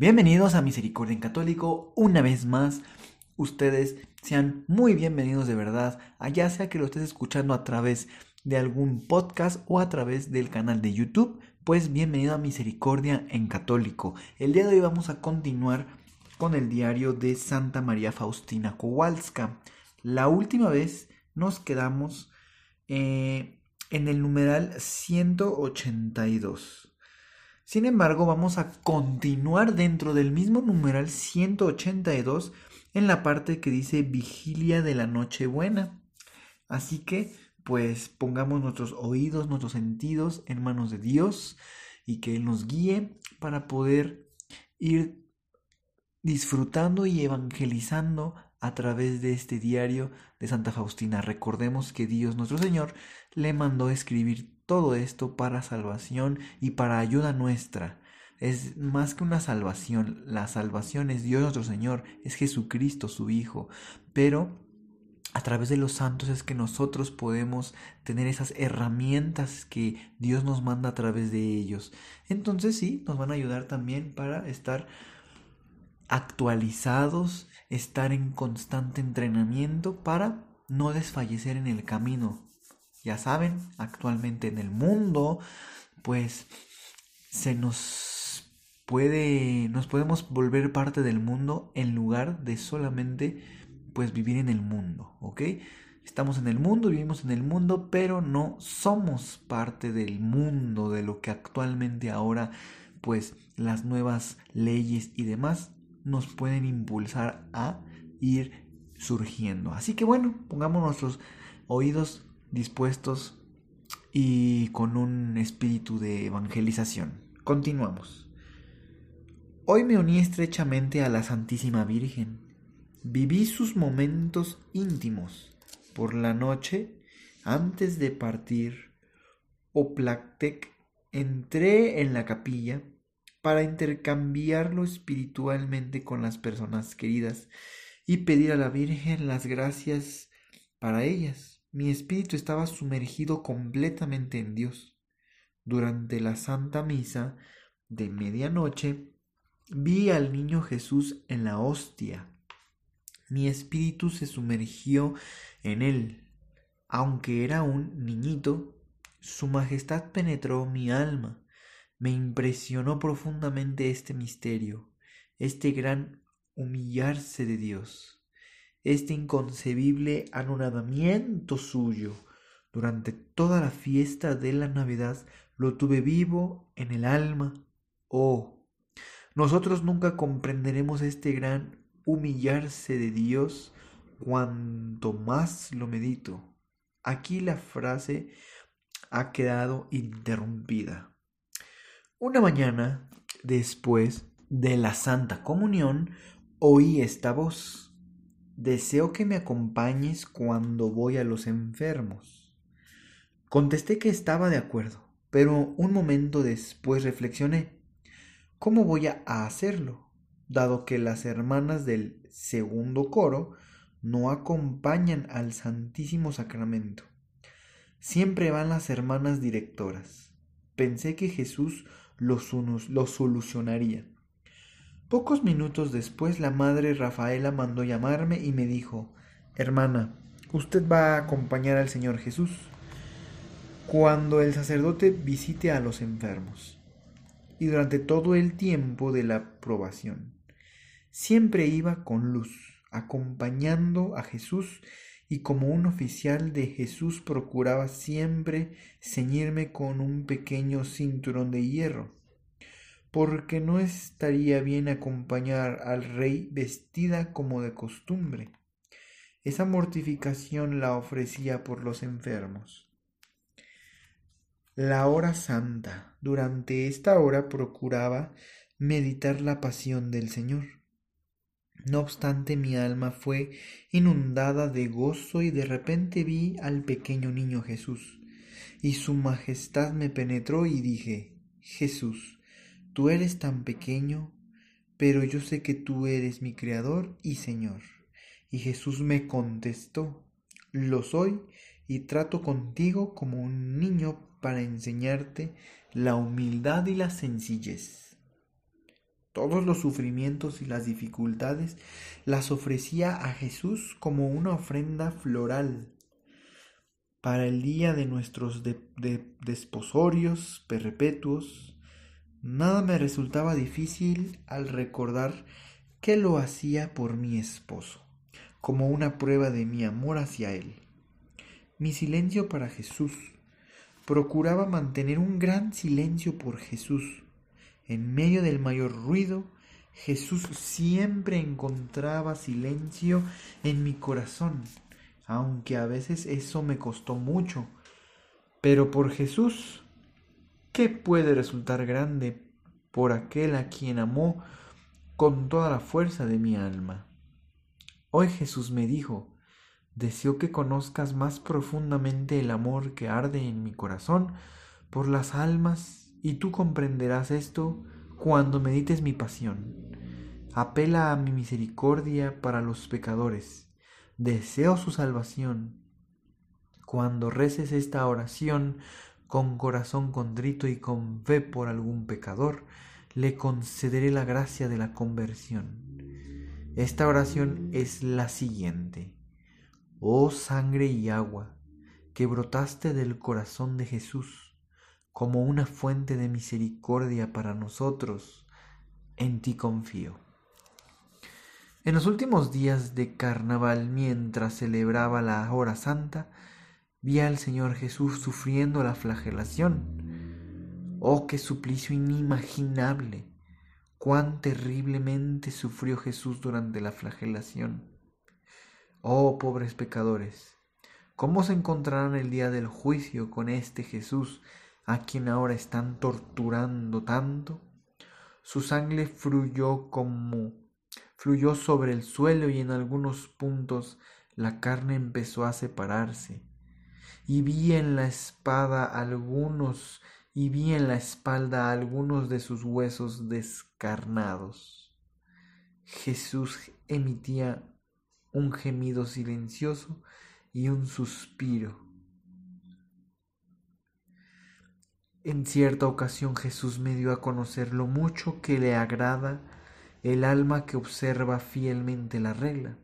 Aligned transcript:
Bienvenidos 0.00 0.54
a 0.54 0.62
Misericordia 0.62 1.12
en 1.12 1.18
Católico, 1.18 1.92
una 1.96 2.22
vez 2.22 2.46
más. 2.46 2.82
Ustedes 3.34 3.96
sean 4.22 4.64
muy 4.68 4.94
bienvenidos 4.94 5.48
de 5.48 5.56
verdad, 5.56 5.98
allá 6.20 6.48
sea 6.50 6.68
que 6.68 6.78
lo 6.78 6.84
estés 6.84 7.02
escuchando 7.02 7.52
a 7.52 7.64
través 7.64 8.06
de 8.44 8.58
algún 8.58 9.08
podcast 9.08 9.60
o 9.66 9.80
a 9.80 9.88
través 9.88 10.30
del 10.30 10.50
canal 10.50 10.80
de 10.82 10.92
YouTube, 10.92 11.40
pues 11.64 11.92
bienvenido 11.92 12.32
a 12.32 12.38
Misericordia 12.38 13.26
en 13.28 13.48
Católico. 13.48 14.14
El 14.38 14.52
día 14.52 14.68
de 14.68 14.74
hoy 14.74 14.80
vamos 14.80 15.10
a 15.10 15.20
continuar 15.20 15.88
con 16.36 16.54
el 16.54 16.68
diario 16.68 17.12
de 17.12 17.34
Santa 17.34 17.82
María 17.82 18.12
Faustina 18.12 18.76
Kowalska. 18.76 19.58
La 20.02 20.28
última 20.28 20.68
vez 20.68 21.08
nos 21.34 21.58
quedamos 21.58 22.30
eh, 22.86 23.58
en 23.90 24.06
el 24.06 24.22
numeral 24.22 24.74
182. 24.78 26.87
Sin 27.68 27.84
embargo, 27.84 28.24
vamos 28.24 28.56
a 28.56 28.72
continuar 28.80 29.74
dentro 29.74 30.14
del 30.14 30.32
mismo 30.32 30.62
numeral 30.62 31.10
182 31.10 32.54
en 32.94 33.06
la 33.06 33.22
parte 33.22 33.60
que 33.60 33.68
dice 33.68 34.00
vigilia 34.00 34.80
de 34.80 34.94
la 34.94 35.06
Nochebuena. 35.06 36.00
Así 36.66 37.00
que, 37.00 37.36
pues 37.64 38.08
pongamos 38.08 38.62
nuestros 38.62 38.94
oídos, 38.94 39.50
nuestros 39.50 39.72
sentidos 39.72 40.44
en 40.46 40.62
manos 40.62 40.90
de 40.90 40.96
Dios 40.96 41.58
y 42.06 42.22
que 42.22 42.36
Él 42.36 42.46
nos 42.46 42.66
guíe 42.66 43.20
para 43.38 43.68
poder 43.68 44.32
ir 44.78 45.28
disfrutando 46.22 47.04
y 47.04 47.20
evangelizando 47.20 48.34
a 48.60 48.74
través 48.74 49.20
de 49.20 49.34
este 49.34 49.58
diario 49.58 50.10
de 50.40 50.48
Santa 50.48 50.72
Faustina. 50.72 51.20
Recordemos 51.20 51.92
que 51.92 52.06
Dios 52.06 52.34
nuestro 52.34 52.56
Señor 52.56 52.94
le 53.34 53.52
mandó 53.52 53.90
escribir 53.90 54.57
todo 54.68 54.94
esto 54.94 55.34
para 55.34 55.62
salvación 55.62 56.40
y 56.60 56.72
para 56.72 56.98
ayuda 56.98 57.32
nuestra. 57.32 57.98
Es 58.38 58.76
más 58.76 59.14
que 59.14 59.24
una 59.24 59.40
salvación, 59.40 60.22
la 60.26 60.46
salvación 60.46 61.10
es 61.10 61.22
Dios 61.22 61.40
nuestro 61.40 61.64
Señor, 61.64 62.04
es 62.22 62.34
Jesucristo 62.34 63.08
su 63.08 63.30
Hijo, 63.30 63.70
pero 64.12 64.60
a 65.32 65.40
través 65.40 65.70
de 65.70 65.78
los 65.78 65.92
santos 65.92 66.28
es 66.28 66.42
que 66.42 66.54
nosotros 66.54 67.10
podemos 67.10 67.74
tener 68.04 68.26
esas 68.26 68.52
herramientas 68.58 69.64
que 69.64 70.12
Dios 70.18 70.44
nos 70.44 70.62
manda 70.62 70.90
a 70.90 70.94
través 70.94 71.32
de 71.32 71.42
ellos. 71.42 71.94
Entonces 72.28 72.76
sí, 72.76 73.02
nos 73.06 73.16
van 73.16 73.30
a 73.30 73.34
ayudar 73.34 73.64
también 73.64 74.14
para 74.14 74.46
estar 74.46 74.86
actualizados, 76.08 77.48
estar 77.70 78.12
en 78.12 78.32
constante 78.32 79.00
entrenamiento 79.00 80.04
para 80.04 80.44
no 80.68 80.92
desfallecer 80.92 81.56
en 81.56 81.68
el 81.68 81.84
camino. 81.84 82.46
Ya 83.04 83.18
saben, 83.18 83.58
actualmente 83.78 84.48
en 84.48 84.58
el 84.58 84.70
mundo, 84.70 85.38
pues 86.02 86.46
se 87.30 87.54
nos 87.54 88.52
puede, 88.86 89.68
nos 89.68 89.86
podemos 89.86 90.28
volver 90.30 90.72
parte 90.72 91.02
del 91.02 91.20
mundo 91.20 91.72
en 91.74 91.94
lugar 91.94 92.42
de 92.42 92.56
solamente, 92.56 93.44
pues 93.92 94.12
vivir 94.12 94.36
en 94.36 94.48
el 94.48 94.62
mundo, 94.62 95.16
¿ok? 95.20 95.42
Estamos 96.04 96.38
en 96.38 96.48
el 96.48 96.58
mundo, 96.58 96.88
vivimos 96.88 97.22
en 97.24 97.30
el 97.30 97.42
mundo, 97.42 97.90
pero 97.90 98.22
no 98.22 98.56
somos 98.60 99.38
parte 99.46 99.92
del 99.92 100.20
mundo, 100.20 100.90
de 100.90 101.02
lo 101.02 101.20
que 101.20 101.30
actualmente 101.30 102.10
ahora, 102.10 102.50
pues 103.02 103.34
las 103.56 103.84
nuevas 103.84 104.38
leyes 104.54 105.10
y 105.14 105.24
demás 105.24 105.70
nos 106.04 106.26
pueden 106.26 106.64
impulsar 106.64 107.46
a 107.52 107.80
ir 108.20 108.66
surgiendo. 108.96 109.72
Así 109.72 109.94
que 109.94 110.04
bueno, 110.04 110.34
pongamos 110.48 110.82
nuestros 110.82 111.20
oídos 111.66 112.27
dispuestos 112.50 113.38
y 114.12 114.68
con 114.68 114.96
un 114.96 115.36
espíritu 115.38 115.98
de 115.98 116.26
evangelización. 116.26 117.20
Continuamos. 117.44 118.28
Hoy 119.64 119.84
me 119.84 119.98
uní 119.98 120.18
estrechamente 120.18 121.02
a 121.02 121.08
la 121.08 121.22
Santísima 121.22 121.84
Virgen. 121.84 122.40
Viví 123.02 123.46
sus 123.46 123.76
momentos 123.76 124.58
íntimos. 124.72 125.56
Por 125.94 126.14
la 126.14 126.32
noche, 126.32 126.94
antes 127.44 127.98
de 127.98 128.10
partir, 128.10 128.92
Oplactec, 129.72 130.72
entré 131.12 132.00
en 132.00 132.14
la 132.14 132.24
capilla 132.24 132.82
para 133.42 133.62
intercambiarlo 133.62 134.84
espiritualmente 134.84 136.02
con 136.02 136.22
las 136.22 136.38
personas 136.38 136.94
queridas 136.94 137.48
y 138.06 138.18
pedir 138.18 138.52
a 138.52 138.56
la 138.56 138.68
Virgen 138.68 139.26
las 139.26 139.46
gracias 139.46 140.30
para 140.78 141.04
ellas. 141.04 141.57
Mi 141.70 141.90
espíritu 141.90 142.36
estaba 142.36 142.66
sumergido 142.66 143.42
completamente 143.42 144.38
en 144.38 144.54
Dios. 144.54 144.96
Durante 145.64 146.20
la 146.20 146.36
Santa 146.36 146.82
Misa 146.82 147.36
de 147.88 148.08
medianoche 148.08 149.12
vi 149.70 150.10
al 150.10 150.32
niño 150.32 150.62
Jesús 150.62 151.24
en 151.28 151.44
la 151.44 151.58
hostia. 151.58 152.30
Mi 153.28 153.48
espíritu 153.48 154.10
se 154.10 154.26
sumergió 154.26 155.14
en 155.62 155.82
él. 155.82 156.28
Aunque 156.88 157.44
era 157.44 157.62
un 157.62 158.04
niñito, 158.04 158.74
su 159.20 159.46
majestad 159.46 160.10
penetró 160.12 160.64
mi 160.64 160.90
alma 160.90 161.44
me 161.98 162.10
impresionó 162.10 162.98
profundamente 162.98 163.90
este 163.90 164.14
misterio, 164.14 164.88
este 165.38 165.72
gran 165.72 166.22
humillarse 166.54 167.44
de 167.44 167.56
Dios, 167.56 168.17
este 168.84 169.14
inconcebible 169.14 170.26
anonadamiento 170.32 171.56
suyo. 171.56 172.14
Durante 172.72 173.12
toda 173.12 173.60
la 173.60 173.70
fiesta 173.70 174.34
de 174.34 174.52
la 174.52 174.68
Navidad 174.68 175.26
lo 175.56 175.76
tuve 175.76 176.00
vivo 176.00 176.70
en 176.76 176.92
el 176.92 177.04
alma. 177.04 177.54
Oh, 178.08 178.66
nosotros 179.34 179.82
nunca 179.82 180.16
comprenderemos 180.16 181.02
este 181.02 181.32
gran 181.32 181.84
humillarse 182.04 182.98
de 182.98 183.10
Dios 183.10 183.72
cuanto 184.18 185.12
más 185.12 185.74
lo 185.74 185.86
medito. 185.86 186.42
Aquí 187.02 187.40
la 187.40 187.56
frase 187.56 188.32
ha 189.10 189.32
quedado 189.32 189.88
interrumpida. 189.90 191.14
Una 192.18 192.40
mañana, 192.40 193.08
después 193.42 194.26
de 194.48 194.76
la 194.76 194.94
Santa 194.94 195.42
Comunión, 195.42 196.10
oí 196.58 197.00
esta 197.00 197.32
voz. 197.32 197.87
Deseo 198.58 199.12
que 199.12 199.24
me 199.24 199.36
acompañes 199.36 200.26
cuando 200.26 200.90
voy 200.90 201.16
a 201.16 201.22
los 201.22 201.46
enfermos. 201.46 202.52
Contesté 203.48 204.00
que 204.00 204.08
estaba 204.08 204.50
de 204.50 204.56
acuerdo, 204.56 205.04
pero 205.30 205.74
un 205.76 205.92
momento 205.92 206.42
después 206.42 207.04
reflexioné. 207.04 207.78
¿Cómo 208.58 208.82
voy 208.82 209.06
a 209.06 209.22
hacerlo? 209.46 210.10
Dado 210.48 210.84
que 210.86 210.98
las 210.98 211.24
hermanas 211.24 211.86
del 211.86 212.20
segundo 212.30 213.12
coro 213.12 213.52
no 214.02 214.28
acompañan 214.28 215.28
al 215.30 215.52
Santísimo 215.52 216.32
Sacramento. 216.32 217.04
Siempre 218.00 218.50
van 218.50 218.70
las 218.70 218.90
hermanas 218.90 219.40
directoras. 219.40 220.32
Pensé 220.74 221.14
que 221.14 221.28
Jesús 221.28 221.84
lo, 222.16 222.40
solucionaría. 222.40 224.04
Pocos 225.08 225.42
minutos 225.42 225.90
después 225.90 226.38
la 226.38 226.50
madre 226.50 226.92
Rafaela 226.92 227.50
mandó 227.50 227.82
llamarme 227.82 228.44
y 228.44 228.52
me 228.52 228.66
dijo, 228.66 229.10
Hermana, 229.56 230.14
usted 230.52 230.86
va 230.86 231.14
a 231.14 231.18
acompañar 231.20 231.78
al 231.78 231.88
Señor 231.88 232.18
Jesús 232.18 232.50
cuando 233.86 234.42
el 234.42 234.52
sacerdote 234.52 235.10
visite 235.10 235.70
a 235.70 235.80
los 235.80 236.02
enfermos 236.02 236.78
y 237.58 237.68
durante 237.68 237.98
todo 237.98 238.34
el 238.34 238.52
tiempo 238.58 239.10
de 239.10 239.22
la 239.22 239.58
probación. 239.60 240.34
Siempre 241.10 241.64
iba 241.64 242.04
con 242.04 242.34
luz, 242.34 242.82
acompañando 242.90 244.14
a 244.14 244.22
Jesús 244.22 244.82
y 245.26 245.38
como 245.38 245.68
un 245.68 245.86
oficial 245.86 246.52
de 246.52 246.66
Jesús 246.66 247.22
procuraba 247.22 247.88
siempre 247.88 248.72
ceñirme 249.00 249.72
con 249.72 250.02
un 250.02 250.26
pequeño 250.26 250.84
cinturón 250.84 251.50
de 251.50 251.66
hierro, 251.66 252.17
porque 253.18 253.58
no 253.60 253.80
estaría 253.80 254.60
bien 254.60 254.86
acompañar 254.86 255.80
al 255.82 256.04
rey 256.04 256.48
vestida 256.52 257.32
como 257.32 257.62
de 257.62 257.74
costumbre. 257.74 258.52
Esa 259.42 259.64
mortificación 259.64 260.78
la 260.78 260.96
ofrecía 260.96 261.64
por 261.64 261.82
los 261.82 262.04
enfermos. 262.04 262.88
La 264.76 265.08
hora 265.08 265.34
santa. 265.34 266.16
Durante 266.20 266.86
esta 266.86 267.18
hora 267.18 267.48
procuraba 267.48 268.36
meditar 268.78 269.40
la 269.40 269.60
pasión 269.60 270.12
del 270.12 270.28
Señor. 270.28 270.66
No 271.86 271.98
obstante 271.98 272.56
mi 272.56 272.76
alma 272.76 273.10
fue 273.10 273.50
inundada 273.90 274.68
de 274.68 274.86
gozo 274.86 275.42
y 275.42 275.50
de 275.50 275.64
repente 275.64 276.22
vi 276.22 276.54
al 276.62 276.84
pequeño 276.84 277.32
niño 277.32 277.62
Jesús, 277.62 278.20
y 278.80 278.92
su 278.92 279.14
majestad 279.14 279.92
me 279.92 280.08
penetró 280.08 280.66
y 280.66 280.80
dije, 280.82 281.34
Jesús, 281.58 282.37
tú 282.92 283.10
eres 283.10 283.38
tan 283.38 283.64
pequeño, 283.64 284.32
pero 284.96 285.24
yo 285.24 285.40
sé 285.40 285.62
que 285.62 285.74
tú 285.74 286.06
eres 286.06 286.42
mi 286.42 286.54
Creador 286.54 287.18
y 287.22 287.36
Señor. 287.36 287.82
Y 288.50 288.58
Jesús 288.58 289.00
me 289.00 289.26
contestó, 289.26 290.24
lo 290.72 291.02
soy 291.02 291.40
y 291.86 292.00
trato 292.00 292.42
contigo 292.42 293.14
como 293.14 293.42
un 293.42 293.78
niño 293.78 294.38
para 294.40 294.60
enseñarte 294.60 295.54
la 295.92 296.14
humildad 296.14 296.86
y 296.86 296.94
la 296.94 297.10
sencillez. 297.10 298.18
Todos 299.32 299.64
los 299.64 299.80
sufrimientos 299.80 300.62
y 300.62 300.64
las 300.64 300.86
dificultades 300.86 301.76
las 302.24 302.50
ofrecía 302.50 303.14
a 303.16 303.32
Jesús 303.32 303.96
como 304.00 304.28
una 304.28 304.52
ofrenda 304.52 305.12
floral 305.12 305.94
para 307.20 307.46
el 307.46 307.62
día 307.62 307.94
de 307.94 308.06
nuestros 308.06 308.62
desposorios 309.40 310.64
perpetuos. 310.68 311.77
Nada 312.50 312.80
me 312.80 312.96
resultaba 312.96 313.54
difícil 313.54 314.38
al 314.46 314.68
recordar 314.68 315.44
que 316.00 316.16
lo 316.16 316.38
hacía 316.38 316.94
por 316.94 317.14
mi 317.14 317.38
esposo, 317.38 318.00
como 318.62 318.88
una 318.88 319.18
prueba 319.18 319.50
de 319.50 319.66
mi 319.66 319.84
amor 319.84 320.16
hacia 320.16 320.52
él. 320.52 320.76
Mi 321.76 321.92
silencio 321.92 322.48
para 322.48 322.70
Jesús 322.70 323.12
procuraba 324.06 324.64
mantener 324.64 325.18
un 325.18 325.38
gran 325.38 325.74
silencio 325.74 326.38
por 326.38 326.56
Jesús. 326.56 327.22
En 327.86 328.14
medio 328.14 328.40
del 328.40 328.60
mayor 328.60 328.92
ruido, 328.92 329.44
Jesús 329.92 330.44
siempre 330.58 331.36
encontraba 331.36 332.34
silencio 332.34 333.22
en 333.62 333.84
mi 333.84 333.92
corazón, 333.92 334.62
aunque 335.26 335.76
a 335.76 335.84
veces 335.84 336.24
eso 336.24 336.62
me 336.62 336.78
costó 336.78 337.14
mucho. 337.14 337.66
Pero 338.62 338.90
por 338.90 339.10
Jesús, 339.10 339.82
¿qué 340.78 340.88
puede 340.88 341.34
resultar 341.34 341.86
grande 341.86 342.48
por 342.92 343.10
aquel 343.10 343.56
a 343.56 343.68
quien 343.68 343.98
amó 343.98 344.44
con 345.16 345.48
toda 345.48 345.70
la 345.70 345.80
fuerza 345.80 346.24
de 346.24 346.38
mi 346.38 346.54
alma? 346.54 347.08
Hoy 348.12 348.28
Jesús 348.28 348.70
me 348.70 348.86
dijo, 348.86 349.34
Deseo 349.96 350.38
que 350.38 350.52
conozcas 350.52 351.14
más 351.14 351.40
profundamente 351.40 352.38
el 352.38 352.52
amor 352.52 352.94
que 352.94 353.08
arde 353.08 353.40
en 353.40 353.64
mi 353.64 353.72
corazón 353.72 354.34
por 354.88 355.08
las 355.08 355.34
almas 355.34 356.14
y 356.22 356.34
tú 356.34 356.52
comprenderás 356.52 357.32
esto 357.32 357.82
cuando 358.16 358.60
medites 358.60 359.02
mi 359.02 359.12
pasión. 359.12 359.74
Apela 360.54 361.10
a 361.10 361.16
mi 361.16 361.32
misericordia 361.32 362.40
para 362.40 362.60
los 362.60 362.86
pecadores. 362.86 363.68
Deseo 364.16 364.76
su 364.76 364.92
salvación. 364.92 365.82
Cuando 366.86 367.30
reces 367.30 367.72
esta 367.72 368.06
oración 368.06 368.76
con 369.28 369.56
corazón 369.58 370.10
contrito 370.10 370.66
y 370.66 370.78
con 370.78 371.22
fe 371.24 371.40
por 371.40 371.68
algún 371.68 372.06
pecador, 372.06 372.64
le 373.14 373.36
concederé 373.36 374.10
la 374.10 374.24
gracia 374.24 374.68
de 374.68 374.78
la 374.78 374.92
conversión. 374.92 376.02
Esta 376.74 377.06
oración 377.06 377.70
es 377.72 378.02
la 378.02 378.28
siguiente 378.28 379.18
oh 380.00 380.30
sangre 380.30 380.86
y 380.86 381.08
agua, 381.08 381.56
que 382.14 382.26
brotaste 382.26 382.94
del 382.94 383.18
corazón 383.18 383.76
de 383.76 383.86
Jesús 383.86 384.56
como 385.12 385.42
una 385.42 385.66
fuente 385.66 386.16
de 386.16 386.28
misericordia 386.28 387.32
para 387.32 387.54
nosotros, 387.54 388.46
en 389.16 389.40
ti 389.40 389.54
confío. 389.54 390.16
En 391.84 391.94
los 391.94 392.06
últimos 392.06 392.52
días 392.52 392.94
de 392.94 393.16
carnaval, 393.16 393.88
mientras 393.88 394.54
celebraba 394.54 395.22
la 395.22 395.52
hora 395.52 395.74
santa, 395.74 396.30
vi 397.00 397.20
al 397.20 397.38
Señor 397.38 397.74
Jesús 397.74 398.20
sufriendo 398.20 398.82
la 398.82 398.94
flagelación. 398.94 400.96
Oh, 401.00 401.26
qué 401.26 401.38
suplicio 401.38 401.94
inimaginable, 401.94 403.24
cuán 403.98 404.40
terriblemente 404.40 405.50
sufrió 405.50 405.96
Jesús 405.96 406.40
durante 406.40 406.80
la 406.80 406.90
flagelación. 406.90 407.84
Oh 409.00 409.38
pobres 409.38 409.74
pecadores, 409.74 410.56
¿cómo 411.14 411.44
se 411.44 411.52
encontrarán 411.52 412.16
el 412.16 412.30
día 412.30 412.50
del 412.50 412.66
juicio 412.66 413.30
con 413.30 413.48
este 413.48 413.84
Jesús 413.84 414.42
a 414.84 415.04
quien 415.04 415.28
ahora 415.28 415.54
están 415.54 416.00
torturando 416.00 417.04
tanto? 417.04 417.62
Su 418.42 418.60
sangre 418.60 419.06
fluyó 419.06 419.90
como 419.90 420.52
fluyó 421.16 421.54
sobre 421.54 421.92
el 421.92 422.02
suelo 422.02 422.48
y 422.48 422.60
en 422.60 422.70
algunos 422.70 423.28
puntos 423.28 423.98
la 424.34 424.60
carne 424.60 424.94
empezó 424.94 425.44
a 425.44 425.52
separarse. 425.52 426.48
Y 427.28 427.42
vi 427.42 427.74
en 427.74 427.94
la 427.94 428.06
espada 428.06 428.86
algunos 428.86 430.00
y 430.32 430.48
vi 430.48 430.72
en 430.72 430.88
la 430.88 430.94
espalda 430.94 431.70
algunos 431.70 432.30
de 432.30 432.40
sus 432.40 432.64
huesos 432.64 433.28
descarnados. 433.28 434.96
Jesús 435.84 436.72
emitía 436.86 437.62
un 438.32 438.50
gemido 438.50 439.04
silencioso 439.04 440.02
y 440.54 440.70
un 440.70 440.86
suspiro. 440.86 441.78
En 445.22 445.44
cierta 445.44 445.86
ocasión 445.86 446.34
Jesús 446.34 446.78
me 446.78 446.96
dio 446.96 447.12
a 447.12 447.20
conocer 447.20 447.74
lo 447.74 447.86
mucho 447.86 448.40
que 448.40 448.58
le 448.58 448.74
agrada 448.74 449.42
el 450.02 450.24
alma 450.24 450.64
que 450.64 450.78
observa 450.78 451.40
fielmente 451.40 452.20
la 452.20 452.32
regla. 452.32 452.78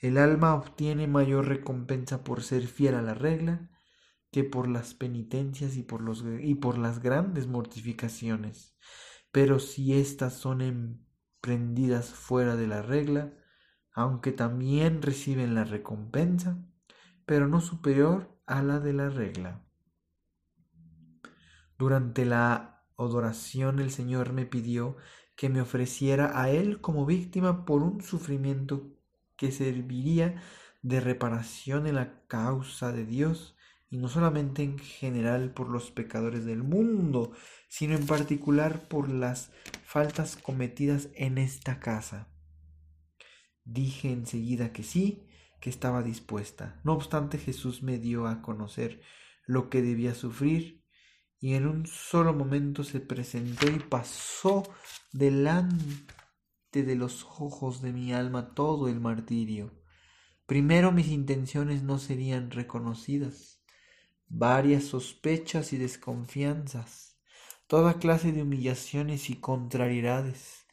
El 0.00 0.16
alma 0.16 0.54
obtiene 0.54 1.06
mayor 1.06 1.46
recompensa 1.46 2.24
por 2.24 2.42
ser 2.42 2.66
fiel 2.66 2.94
a 2.94 3.02
la 3.02 3.12
regla 3.12 3.70
que 4.32 4.44
por 4.44 4.66
las 4.66 4.94
penitencias 4.94 5.76
y 5.76 5.82
por, 5.82 6.00
los, 6.00 6.24
y 6.40 6.54
por 6.54 6.78
las 6.78 7.00
grandes 7.00 7.46
mortificaciones. 7.46 8.74
Pero 9.30 9.58
si 9.58 9.92
éstas 9.92 10.34
son 10.34 10.62
emprendidas 10.62 12.14
fuera 12.14 12.56
de 12.56 12.66
la 12.66 12.80
regla, 12.80 13.34
aunque 13.92 14.32
también 14.32 15.02
reciben 15.02 15.54
la 15.54 15.64
recompensa, 15.64 16.64
pero 17.26 17.46
no 17.46 17.60
superior 17.60 18.40
a 18.46 18.62
la 18.62 18.80
de 18.80 18.92
la 18.94 19.10
regla. 19.10 19.66
Durante 21.76 22.24
la 22.24 22.84
adoración 22.96 23.80
el 23.80 23.90
Señor 23.90 24.32
me 24.32 24.46
pidió 24.46 24.96
que 25.36 25.48
me 25.48 25.60
ofreciera 25.60 26.40
a 26.40 26.50
Él 26.50 26.80
como 26.80 27.04
víctima 27.04 27.64
por 27.64 27.82
un 27.82 28.02
sufrimiento 28.02 28.99
que 29.40 29.52
serviría 29.52 30.34
de 30.82 31.00
reparación 31.00 31.86
en 31.86 31.94
la 31.94 32.26
causa 32.26 32.92
de 32.92 33.06
Dios 33.06 33.56
y 33.88 33.96
no 33.96 34.10
solamente 34.10 34.62
en 34.62 34.78
general 34.78 35.54
por 35.54 35.70
los 35.70 35.90
pecadores 35.90 36.44
del 36.44 36.62
mundo, 36.62 37.32
sino 37.66 37.96
en 37.96 38.06
particular 38.06 38.86
por 38.86 39.08
las 39.08 39.50
faltas 39.82 40.36
cometidas 40.36 41.08
en 41.14 41.38
esta 41.38 41.80
casa. 41.80 42.28
Dije 43.64 44.12
enseguida 44.12 44.74
que 44.74 44.82
sí, 44.82 45.26
que 45.58 45.70
estaba 45.70 46.02
dispuesta. 46.02 46.78
No 46.84 46.92
obstante, 46.92 47.38
Jesús 47.38 47.82
me 47.82 47.98
dio 47.98 48.26
a 48.26 48.42
conocer 48.42 49.00
lo 49.46 49.70
que 49.70 49.80
debía 49.80 50.14
sufrir 50.14 50.84
y 51.38 51.54
en 51.54 51.66
un 51.66 51.86
solo 51.86 52.34
momento 52.34 52.84
se 52.84 53.00
presentó 53.00 53.70
y 53.70 53.78
pasó 53.78 54.64
delante 55.12 56.19
de 56.72 56.94
los 56.94 57.24
ojos 57.24 57.82
de 57.82 57.92
mi 57.92 58.12
alma 58.12 58.54
todo 58.54 58.88
el 58.88 59.00
martirio. 59.00 59.72
Primero 60.46 60.92
mis 60.92 61.08
intenciones 61.08 61.82
no 61.82 61.98
serían 61.98 62.50
reconocidas, 62.50 63.60
varias 64.28 64.84
sospechas 64.84 65.72
y 65.72 65.78
desconfianzas, 65.78 67.18
toda 67.66 67.94
clase 67.94 68.32
de 68.32 68.42
humillaciones 68.42 69.30
y 69.30 69.36
contrariedades. 69.40 70.66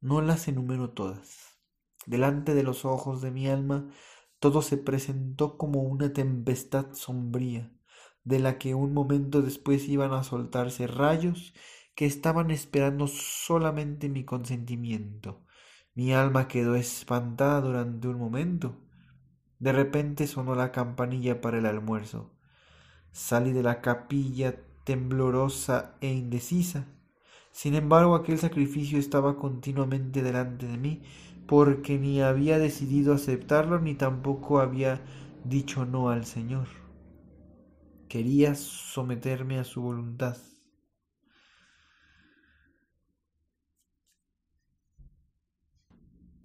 No 0.00 0.20
las 0.20 0.48
enumero 0.48 0.90
todas. 0.90 1.58
Delante 2.04 2.54
de 2.54 2.62
los 2.62 2.84
ojos 2.84 3.22
de 3.22 3.30
mi 3.30 3.48
alma 3.48 3.90
todo 4.38 4.60
se 4.60 4.76
presentó 4.76 5.56
como 5.56 5.82
una 5.82 6.12
tempestad 6.12 6.92
sombría, 6.92 7.72
de 8.22 8.38
la 8.38 8.58
que 8.58 8.74
un 8.74 8.92
momento 8.92 9.40
después 9.40 9.88
iban 9.88 10.12
a 10.12 10.24
soltarse 10.24 10.86
rayos 10.86 11.54
que 11.96 12.06
estaban 12.06 12.50
esperando 12.52 13.08
solamente 13.08 14.08
mi 14.10 14.24
consentimiento. 14.24 15.44
Mi 15.94 16.12
alma 16.14 16.48
quedó 16.48 16.76
espantada 16.76 17.60
durante 17.62 18.08
un 18.08 18.18
momento. 18.18 18.76
De 19.58 19.72
repente 19.72 20.26
sonó 20.26 20.54
la 20.54 20.72
campanilla 20.72 21.40
para 21.42 21.58
el 21.58 21.66
almuerzo. 21.66 22.32
Salí 23.12 23.52
de 23.52 23.62
la 23.64 23.80
capilla 23.82 24.56
temblorosa 24.84 25.96
e 26.00 26.12
indecisa. 26.14 26.88
Sin 27.52 27.74
embargo, 27.74 28.14
aquel 28.16 28.38
sacrificio 28.38 28.98
estaba 28.98 29.36
continuamente 29.38 30.22
delante 30.22 30.66
de 30.68 30.78
mí, 30.78 31.02
porque 31.46 31.98
ni 31.98 32.22
había 32.22 32.58
decidido 32.58 33.14
aceptarlo 33.14 33.80
ni 33.80 33.94
tampoco 33.96 34.60
había 34.60 35.02
dicho 35.44 35.86
no 35.86 36.10
al 36.10 36.26
Señor. 36.26 36.68
quería 38.08 38.56
someterme 38.56 39.60
a 39.60 39.64
su 39.64 39.80
voluntad. 39.80 40.36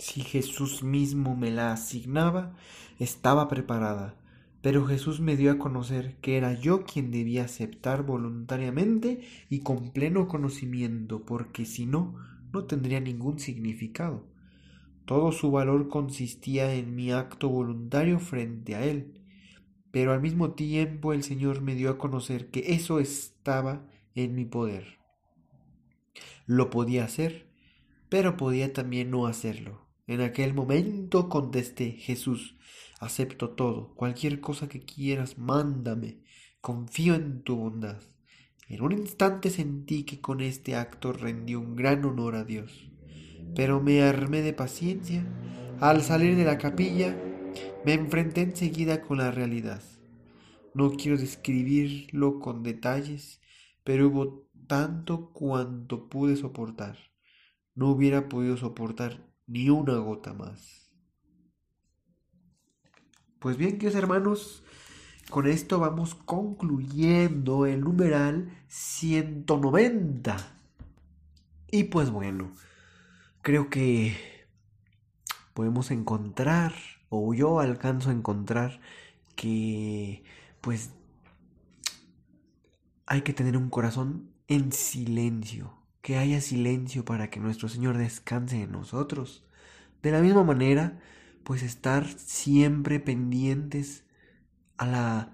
Si 0.01 0.21
Jesús 0.21 0.81
mismo 0.81 1.35
me 1.35 1.51
la 1.51 1.73
asignaba, 1.73 2.55
estaba 2.97 3.47
preparada, 3.47 4.15
pero 4.63 4.87
Jesús 4.87 5.19
me 5.19 5.37
dio 5.37 5.51
a 5.51 5.59
conocer 5.59 6.17
que 6.21 6.37
era 6.37 6.59
yo 6.59 6.85
quien 6.85 7.11
debía 7.11 7.43
aceptar 7.43 8.01
voluntariamente 8.01 9.21
y 9.47 9.59
con 9.59 9.91
pleno 9.91 10.27
conocimiento, 10.27 11.23
porque 11.23 11.65
si 11.65 11.85
no, 11.85 12.15
no 12.51 12.63
tendría 12.63 12.99
ningún 12.99 13.37
significado. 13.37 14.25
Todo 15.05 15.31
su 15.31 15.51
valor 15.51 15.87
consistía 15.87 16.73
en 16.73 16.95
mi 16.95 17.11
acto 17.11 17.47
voluntario 17.49 18.19
frente 18.19 18.73
a 18.73 18.83
Él, 18.83 19.21
pero 19.91 20.13
al 20.13 20.21
mismo 20.21 20.53
tiempo 20.55 21.13
el 21.13 21.21
Señor 21.21 21.61
me 21.61 21.75
dio 21.75 21.91
a 21.91 21.99
conocer 21.99 22.49
que 22.49 22.73
eso 22.73 22.99
estaba 22.99 23.85
en 24.15 24.33
mi 24.33 24.45
poder. 24.45 24.97
Lo 26.47 26.71
podía 26.71 27.05
hacer, 27.05 27.45
pero 28.09 28.35
podía 28.35 28.73
también 28.73 29.11
no 29.11 29.27
hacerlo. 29.27 29.80
En 30.11 30.19
aquel 30.19 30.53
momento 30.53 31.29
contesté, 31.29 31.91
Jesús, 31.91 32.57
acepto 32.99 33.51
todo, 33.51 33.95
cualquier 33.95 34.41
cosa 34.41 34.67
que 34.67 34.81
quieras, 34.81 35.37
mándame, 35.37 36.17
confío 36.59 37.15
en 37.15 37.43
tu 37.43 37.55
bondad. 37.55 38.01
En 38.67 38.81
un 38.81 38.91
instante 38.91 39.49
sentí 39.49 40.03
que 40.03 40.19
con 40.19 40.41
este 40.41 40.75
acto 40.75 41.13
rendí 41.13 41.55
un 41.55 41.77
gran 41.77 42.03
honor 42.03 42.35
a 42.35 42.43
Dios, 42.43 42.91
pero 43.55 43.79
me 43.79 44.01
armé 44.01 44.41
de 44.41 44.51
paciencia. 44.51 45.25
Al 45.79 46.01
salir 46.01 46.35
de 46.35 46.43
la 46.43 46.57
capilla, 46.57 47.15
me 47.85 47.93
enfrenté 47.93 48.41
enseguida 48.41 49.01
con 49.03 49.19
la 49.19 49.31
realidad. 49.31 49.81
No 50.73 50.91
quiero 50.91 51.17
describirlo 51.17 52.41
con 52.41 52.63
detalles, 52.63 53.39
pero 53.85 54.09
hubo 54.09 54.49
tanto 54.67 55.31
cuanto 55.31 56.09
pude 56.09 56.35
soportar. 56.35 56.97
No 57.75 57.91
hubiera 57.91 58.27
podido 58.27 58.57
soportar 58.57 59.30
ni 59.51 59.69
una 59.69 59.95
gota 59.97 60.33
más. 60.33 60.89
Pues 63.39 63.57
bien, 63.57 63.73
queridos 63.73 63.95
hermanos, 63.95 64.63
con 65.29 65.45
esto 65.45 65.79
vamos 65.79 66.15
concluyendo 66.15 67.65
el 67.65 67.81
numeral 67.81 68.49
190. 68.67 70.37
Y 71.69 71.83
pues 71.85 72.11
bueno, 72.11 72.53
creo 73.41 73.69
que 73.69 74.15
podemos 75.53 75.91
encontrar, 75.91 76.73
o 77.09 77.33
yo 77.33 77.59
alcanzo 77.59 78.09
a 78.09 78.13
encontrar, 78.13 78.79
que 79.35 80.23
pues 80.61 80.93
hay 83.05 83.23
que 83.23 83.33
tener 83.33 83.57
un 83.57 83.69
corazón 83.69 84.31
en 84.47 84.71
silencio 84.71 85.80
que 86.01 86.17
haya 86.17 86.41
silencio 86.41 87.05
para 87.05 87.29
que 87.29 87.39
nuestro 87.39 87.69
Señor 87.69 87.97
descanse 87.97 88.61
en 88.61 88.71
nosotros. 88.71 89.43
De 90.01 90.11
la 90.11 90.21
misma 90.21 90.43
manera, 90.43 90.99
pues 91.43 91.63
estar 91.63 92.07
siempre 92.07 92.99
pendientes 92.99 94.03
a, 94.77 94.87
la, 94.87 95.33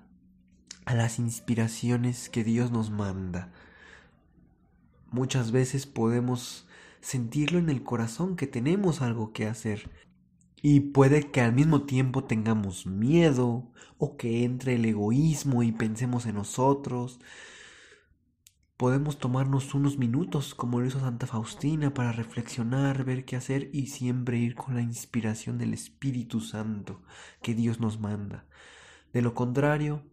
a 0.85 0.93
las 0.93 1.19
inspiraciones 1.19 2.29
que 2.29 2.43
Dios 2.43 2.71
nos 2.71 2.91
manda. 2.91 3.51
Muchas 5.09 5.51
veces 5.51 5.85
podemos 5.85 6.67
sentirlo 6.99 7.59
en 7.59 7.69
el 7.69 7.83
corazón 7.83 8.35
que 8.35 8.47
tenemos 8.47 9.01
algo 9.01 9.31
que 9.31 9.47
hacer. 9.47 9.89
Y 10.61 10.79
puede 10.81 11.31
que 11.31 11.39
al 11.39 11.53
mismo 11.53 11.83
tiempo 11.83 12.25
tengamos 12.25 12.85
miedo 12.85 13.71
o 13.97 14.17
que 14.17 14.43
entre 14.43 14.75
el 14.75 14.85
egoísmo 14.85 15.63
y 15.63 15.71
pensemos 15.71 16.25
en 16.25 16.35
nosotros 16.35 17.19
podemos 18.77 19.17
tomarnos 19.17 19.73
unos 19.73 19.97
minutos, 19.97 20.53
como 20.53 20.79
lo 20.79 20.85
hizo 20.85 20.99
Santa 20.99 21.25
Faustina, 21.25 21.93
para 21.95 22.11
reflexionar, 22.11 23.03
ver 23.03 23.25
qué 23.25 23.35
hacer 23.35 23.71
y 23.73 23.87
siempre 23.87 24.37
ir 24.37 24.53
con 24.53 24.75
la 24.75 24.81
inspiración 24.81 25.57
del 25.57 25.73
Espíritu 25.73 26.39
Santo 26.39 27.01
que 27.41 27.55
Dios 27.55 27.79
nos 27.79 27.99
manda. 27.99 28.45
De 29.13 29.23
lo 29.23 29.33
contrario, 29.33 30.03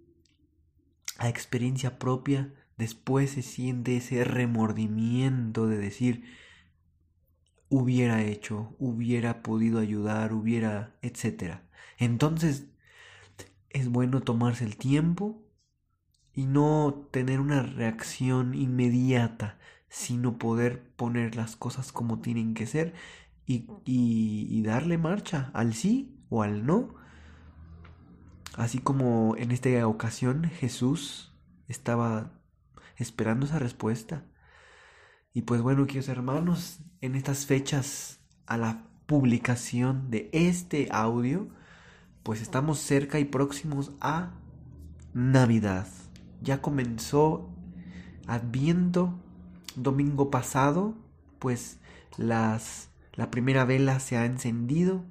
a 1.19 1.29
experiencia 1.29 1.99
propia, 1.99 2.55
después 2.79 3.33
se 3.33 3.43
siente 3.43 3.99
ese 3.99 4.25
remordimiento 4.25 5.67
de 5.67 5.77
decir, 5.77 6.25
hubiera 7.69 8.23
hecho, 8.23 8.75
hubiera 8.79 9.43
podido 9.43 9.79
ayudar, 9.79 10.33
hubiera, 10.33 10.97
etc. 11.03 11.59
Entonces, 11.99 12.67
es 13.69 13.89
bueno 13.89 14.23
tomarse 14.23 14.65
el 14.65 14.77
tiempo 14.77 15.44
y 16.35 16.47
no 16.47 17.07
tener 17.11 17.41
una 17.41 17.63
reacción 17.63 18.55
inmediata, 18.55 19.59
sino 19.89 20.39
poder 20.39 20.83
poner 20.97 21.37
las 21.37 21.55
cosas 21.57 21.93
como 21.93 22.21
tienen 22.21 22.55
que 22.55 22.67
ser 22.67 22.95
y, 23.47 24.63
darle 24.63 24.99
marcha 24.99 25.51
al 25.55 25.75
sí 25.75 26.19
o 26.29 26.43
al 26.43 26.67
no. 26.67 26.95
Así 28.57 28.79
como 28.79 29.37
en 29.37 29.51
esta 29.51 29.87
ocasión 29.87 30.45
Jesús 30.45 31.33
estaba 31.69 32.33
esperando 32.97 33.47
esa 33.47 33.59
respuesta. 33.59 34.25
Y 35.33 35.43
pues 35.43 35.61
bueno, 35.63 35.87
queridos 35.87 36.09
hermanos, 36.09 36.81
en 37.01 37.15
estas 37.15 37.47
fechas 37.47 38.21
a 38.47 38.57
la 38.57 38.89
publicación 39.07 40.11
de 40.11 40.31
este 40.33 40.89
audio, 40.91 41.49
pues 42.23 42.41
estamos 42.41 42.79
cerca 42.79 43.19
y 43.19 43.25
próximos 43.25 43.93
a 44.01 44.33
Navidad 45.13 45.87
ya 46.45 46.63
comenzó 46.63 47.51
Adviento, 48.27 49.19
domingo 49.75 50.31
pasado, 50.31 50.95
pues 51.39 51.79
las, 52.17 52.91
la 53.15 53.31
primera 53.31 53.65
vela 53.65 54.01
se 54.01 54.17
ha 54.17 54.25
encendido. 54.25 55.05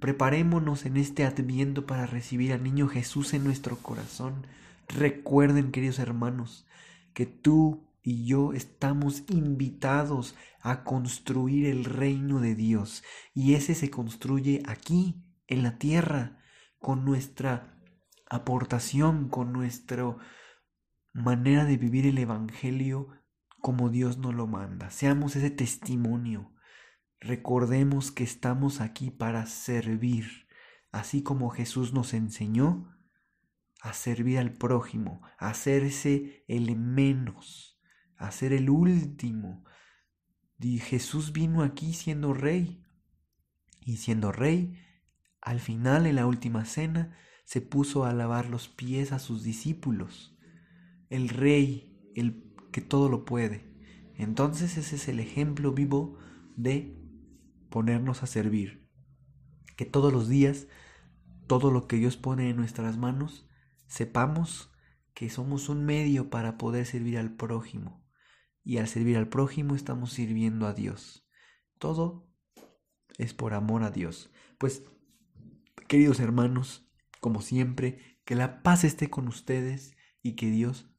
Preparémonos 0.00 0.84
en 0.84 0.96
este 0.96 1.24
Adviento 1.24 1.86
para 1.86 2.06
recibir 2.06 2.52
al 2.52 2.62
niño 2.62 2.88
Jesús 2.88 3.32
en 3.32 3.44
nuestro 3.44 3.76
corazón. 3.76 4.46
Recuerden, 4.88 5.70
queridos 5.70 5.98
hermanos, 5.98 6.66
que 7.14 7.26
tú 7.26 7.88
y 8.02 8.24
yo 8.24 8.52
estamos 8.52 9.24
invitados 9.28 10.34
a 10.60 10.84
construir 10.84 11.66
el 11.66 11.84
reino 11.84 12.40
de 12.40 12.54
Dios 12.54 13.02
y 13.34 13.54
ese 13.54 13.74
se 13.74 13.90
construye 13.90 14.62
aquí, 14.66 15.22
en 15.46 15.62
la 15.62 15.78
tierra, 15.78 16.38
con 16.78 17.04
nuestra 17.04 17.78
aportación, 18.28 19.28
con 19.28 19.52
nuestro 19.52 20.18
manera 21.22 21.64
de 21.64 21.76
vivir 21.76 22.06
el 22.06 22.18
Evangelio 22.18 23.08
como 23.60 23.90
Dios 23.90 24.18
nos 24.18 24.34
lo 24.34 24.46
manda. 24.46 24.90
Seamos 24.90 25.36
ese 25.36 25.50
testimonio. 25.50 26.52
Recordemos 27.20 28.12
que 28.12 28.24
estamos 28.24 28.80
aquí 28.80 29.10
para 29.10 29.46
servir, 29.46 30.46
así 30.92 31.22
como 31.22 31.50
Jesús 31.50 31.92
nos 31.92 32.14
enseñó 32.14 32.94
a 33.80 33.92
servir 33.92 34.38
al 34.38 34.52
prójimo, 34.52 35.20
a 35.38 35.50
hacerse 35.50 36.44
el 36.48 36.76
menos, 36.76 37.80
a 38.16 38.30
ser 38.30 38.52
el 38.52 38.70
último. 38.70 39.64
Y 40.58 40.78
Jesús 40.78 41.32
vino 41.32 41.62
aquí 41.62 41.92
siendo 41.92 42.34
rey. 42.34 42.84
Y 43.80 43.96
siendo 43.96 44.32
rey, 44.32 44.78
al 45.40 45.60
final 45.60 46.06
en 46.06 46.16
la 46.16 46.26
última 46.26 46.64
cena, 46.64 47.16
se 47.44 47.60
puso 47.60 48.04
a 48.04 48.12
lavar 48.12 48.48
los 48.50 48.68
pies 48.68 49.12
a 49.12 49.18
sus 49.18 49.42
discípulos 49.42 50.37
el 51.10 51.28
rey, 51.28 52.12
el 52.14 52.44
que 52.72 52.80
todo 52.80 53.08
lo 53.08 53.24
puede. 53.24 53.68
Entonces 54.14 54.76
ese 54.76 54.96
es 54.96 55.08
el 55.08 55.20
ejemplo 55.20 55.72
vivo 55.72 56.18
de 56.56 56.96
ponernos 57.70 58.22
a 58.22 58.26
servir. 58.26 58.88
Que 59.76 59.84
todos 59.84 60.12
los 60.12 60.28
días, 60.28 60.66
todo 61.46 61.70
lo 61.70 61.86
que 61.86 61.96
Dios 61.96 62.16
pone 62.16 62.50
en 62.50 62.56
nuestras 62.56 62.98
manos, 62.98 63.48
sepamos 63.86 64.72
que 65.14 65.30
somos 65.30 65.68
un 65.68 65.84
medio 65.84 66.30
para 66.30 66.58
poder 66.58 66.86
servir 66.86 67.18
al 67.18 67.34
prójimo. 67.36 68.04
Y 68.64 68.78
al 68.78 68.88
servir 68.88 69.16
al 69.16 69.28
prójimo 69.28 69.74
estamos 69.74 70.12
sirviendo 70.12 70.66
a 70.66 70.74
Dios. 70.74 71.26
Todo 71.78 72.28
es 73.18 73.34
por 73.34 73.54
amor 73.54 73.82
a 73.82 73.90
Dios. 73.90 74.30
Pues, 74.58 74.82
queridos 75.86 76.20
hermanos, 76.20 76.88
como 77.20 77.40
siempre, 77.40 78.20
que 78.24 78.34
la 78.34 78.62
paz 78.62 78.84
esté 78.84 79.08
con 79.08 79.28
ustedes 79.28 79.96
y 80.22 80.32
que 80.32 80.50
Dios 80.50 80.90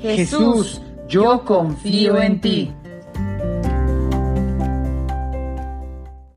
Jesús, 0.00 0.80
yo 1.08 1.44
confío 1.44 2.18
en 2.18 2.40
ti. 2.40 2.72